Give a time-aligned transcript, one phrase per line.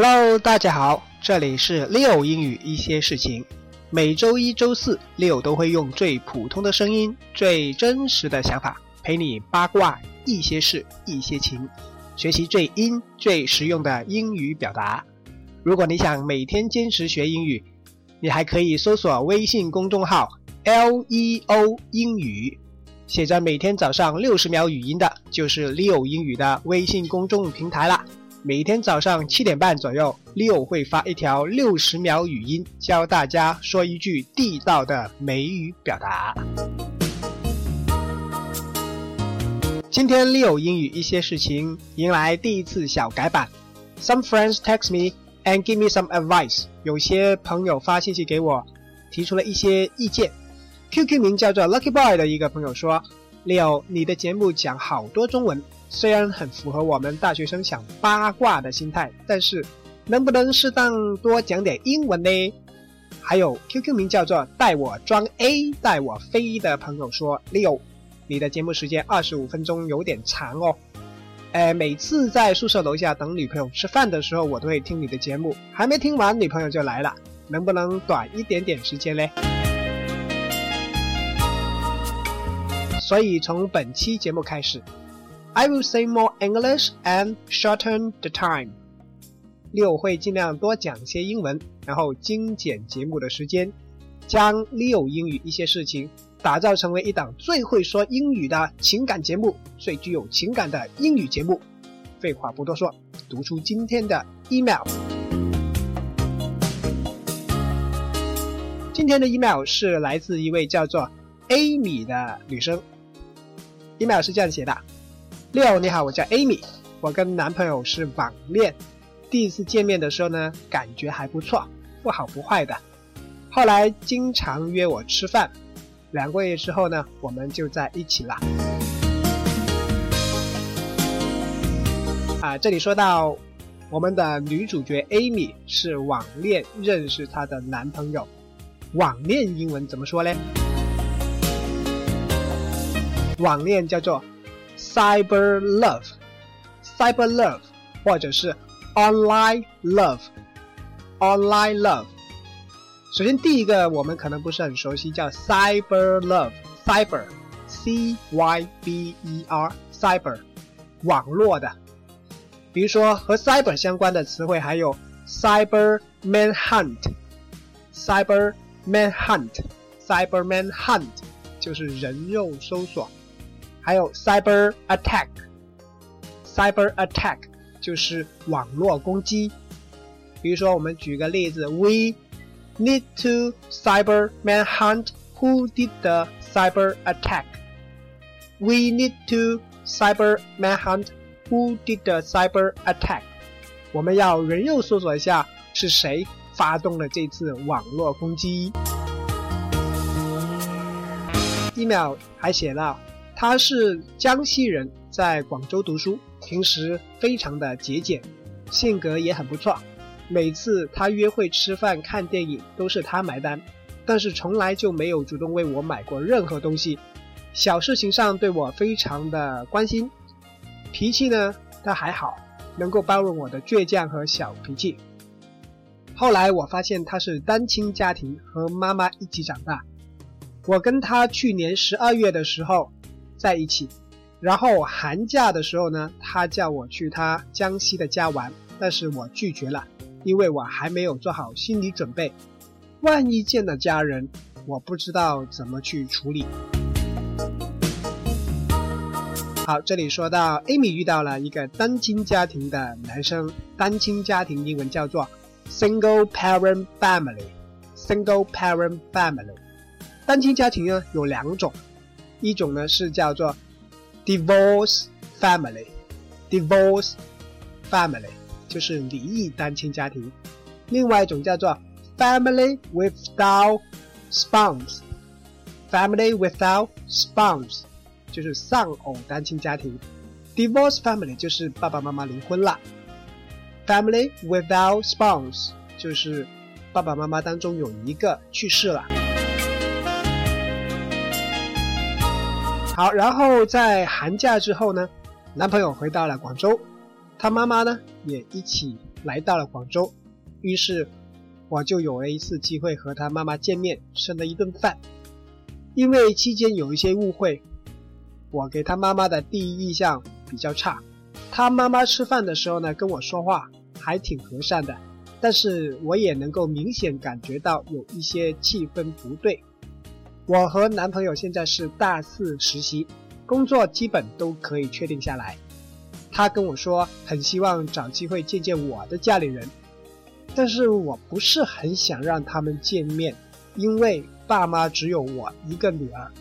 [0.00, 3.44] Hello，大家好，这里是 Leo 英语一些事情。
[3.90, 11.68] 每周一、周四，Leo 都会用最普通的声音、最真实的想法，陪你八卦一些事、一些情，
[12.14, 15.04] 学习最英、最实用的英语表达。
[15.64, 17.60] 如果你想每天坚持学英语，
[18.20, 20.28] 你还可以搜索微信公众号
[20.64, 22.56] Leo 英语，
[23.08, 28.04] 写着每天早上六十秒语音的，就是 Leo 英语的微信公众平台啦。
[28.44, 36.32] 每天早上七点半左右，Leo 会发一条六十秒语音，教大家说一句地道的美语表达。
[39.90, 43.48] 今天 Leo 英语一些事情迎来第一次小改版。
[44.00, 46.66] Some friends text me and give me some advice。
[46.84, 48.64] 有些朋友发信息给我，
[49.10, 50.30] 提出了一些意见。
[50.92, 53.02] QQ 名叫做 Lucky Boy 的一个朋友说
[53.44, 59.64] ：“Leo，你的节目讲好多中文。”虽然很符合我们大学生想八卦的心态，但是
[60.06, 62.52] 能不能适当多讲点英文呢？
[63.22, 67.80] 还有 QQ 名叫做“带我装 A 带我飞”的朋友说六
[68.26, 70.76] 你的节目时间二十五分钟有点长哦。
[71.52, 77.14] 呃，每次在宿舍楼下等女朋友吃饭的时候，我都会听你的节目，还没听完女朋友就来了，
[77.48, 79.30] 能不能短一点点时间嘞？
[83.00, 84.82] 所以从本期节目开始。”
[85.58, 88.68] I will say more English and shorten the time。
[89.72, 93.72] 六会尽量多讲些英文，然后精简节目的时间，
[94.28, 96.08] 将 Leo 英语一些事情
[96.40, 101.60] 打造成为一档最会说英语的情感节目，最具有情感的英语节目。
[102.20, 102.94] 废话不多说，
[103.28, 104.86] 读出今天的 email。
[108.92, 111.10] 今天的 email 是来自一位叫做
[111.48, 112.80] Amy 的女生。
[113.98, 114.78] email 是这样写的。
[115.52, 116.62] 六，你好，我叫 Amy，
[117.00, 118.74] 我跟男朋友是网恋，
[119.30, 121.66] 第一次见面的时候呢，感觉还不错，
[122.02, 122.76] 不好不坏的，
[123.50, 125.50] 后来经常约我吃饭，
[126.10, 128.36] 两个月之后呢，我们就在一起了。
[132.42, 133.34] 啊，这里说到
[133.88, 138.28] 我们的女主角 Amy 是网恋认识她的男朋友，
[138.92, 140.30] 网恋英文怎么说呢？
[143.38, 144.22] 网恋叫做。
[144.77, 147.61] Cyber love，cyber love，
[148.03, 148.55] 或者是
[148.95, 152.05] online love，online love。
[153.15, 160.39] 首先第一个我们可能不是很熟悉，叫 cyber love，cyber，c y b e r，cyber，
[161.03, 161.71] 网络的。
[162.73, 164.95] 比如说和 cyber 相关的词汇还有
[165.27, 168.53] cyber manhunt，cyber
[168.87, 171.07] manhunt，cyber manhunt，
[171.59, 173.09] 就是人肉搜索。
[173.87, 177.37] 还有 cyber attack，cyber attack
[177.81, 179.51] 就是网络攻击。
[180.41, 182.15] 比如说，我们举个例子，We
[182.77, 187.45] need to cyber manhunt who did the cyber attack.
[188.59, 191.07] We need to cyber manhunt
[191.49, 193.21] who did the cyber attack.
[193.91, 198.71] 我们要人肉搜索一下是谁发动了这次网络攻击。
[201.75, 202.97] email 还写到。
[203.40, 208.20] 他是江西人，在广州读书，平时非常的节俭，
[208.72, 209.78] 性格也很不错。
[210.26, 213.62] 每次他约会吃饭、看电影都是他买单，
[214.04, 216.98] 但是从来就没有主动为我买过任何东西。
[217.52, 220.10] 小事情上对我非常的关心，
[220.90, 221.54] 脾气呢
[221.84, 222.34] 他还好，
[222.76, 224.96] 能够包容我的倔强和小脾气。
[226.16, 229.80] 后来我发现他是单亲家庭，和妈妈一起长大。
[230.66, 232.90] 我跟他去年十二月的时候。
[233.38, 233.88] 在一起，
[234.40, 239.86] 然后寒假的时候呢，他叫我去他江西的家玩，但是我拒绝了，
[240.24, 242.32] 因为我还没有做好心理准备，
[243.00, 244.28] 万一见了家人，
[244.66, 246.44] 我不知道怎么去处理。
[249.64, 255.28] 好，这里说到 Amy 遇到了一个单亲家庭的男生，单亲家庭英文叫做
[255.70, 259.54] single parent family，single parent family，
[260.26, 261.72] 单亲家庭呢有两种。
[262.40, 263.56] 一种呢是叫做
[264.24, 265.06] divorce
[265.40, 267.14] family，divorce
[267.90, 268.30] family
[268.68, 270.30] 就是离异单亲家庭。
[270.90, 271.76] 另外一种叫做
[272.16, 273.80] family without
[274.30, 277.82] spouse，family without spouse
[278.30, 279.98] 就是丧偶单亲家庭。
[280.54, 282.78] divorce family 就是爸爸妈妈离婚了
[283.86, 286.46] ，family without spouse 就是
[286.92, 289.17] 爸爸妈妈当中有一个去世了。
[292.98, 295.08] 好，然后在寒假之后呢，
[295.54, 296.80] 男朋友回到了广州，
[297.38, 300.12] 他妈妈呢也一起来到了广州，
[300.62, 301.06] 于是
[301.68, 304.98] 我就有了一次机会和他妈妈见面，吃了一顿饭。
[305.94, 307.62] 因为期间有一些误会，
[308.50, 310.20] 我给他妈妈的第一印象
[310.50, 310.98] 比较差。
[311.52, 313.70] 他妈妈吃饭的时候呢，跟我说话
[314.00, 314.96] 还挺和善的，
[315.40, 319.62] 但是我也能够明显感觉到有一些气氛不对。
[320.48, 323.06] 我和男朋友现在是大四实习，
[323.44, 325.54] 工作基本都可以确定下来。
[326.32, 329.68] 他跟我说很希望找机会见见我的家里人，
[330.54, 333.36] 但是我不是很想让他们见面，
[333.74, 336.32] 因为爸妈只有我一个女儿，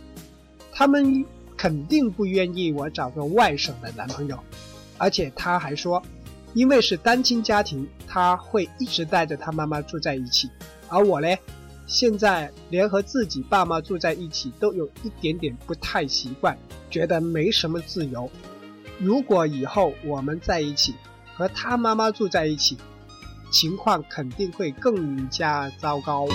[0.72, 1.26] 他们
[1.58, 4.40] 肯定不愿意我找个外省的男朋友。
[4.98, 6.02] 而且他还说，
[6.54, 10.50] 因为是单亲家庭，他会一直带着他妈妈住在一起，
[10.88, 11.28] 而我呢，
[11.88, 16.58] 现在连和自己爸妈住在一起都有一点点不太习惯，
[16.92, 18.30] 觉得没什么自由。
[19.00, 20.94] 如果以后我们在一起，
[21.34, 22.78] 和他妈妈住在一起，
[23.54, 26.28] 情况肯定会更加糟糕。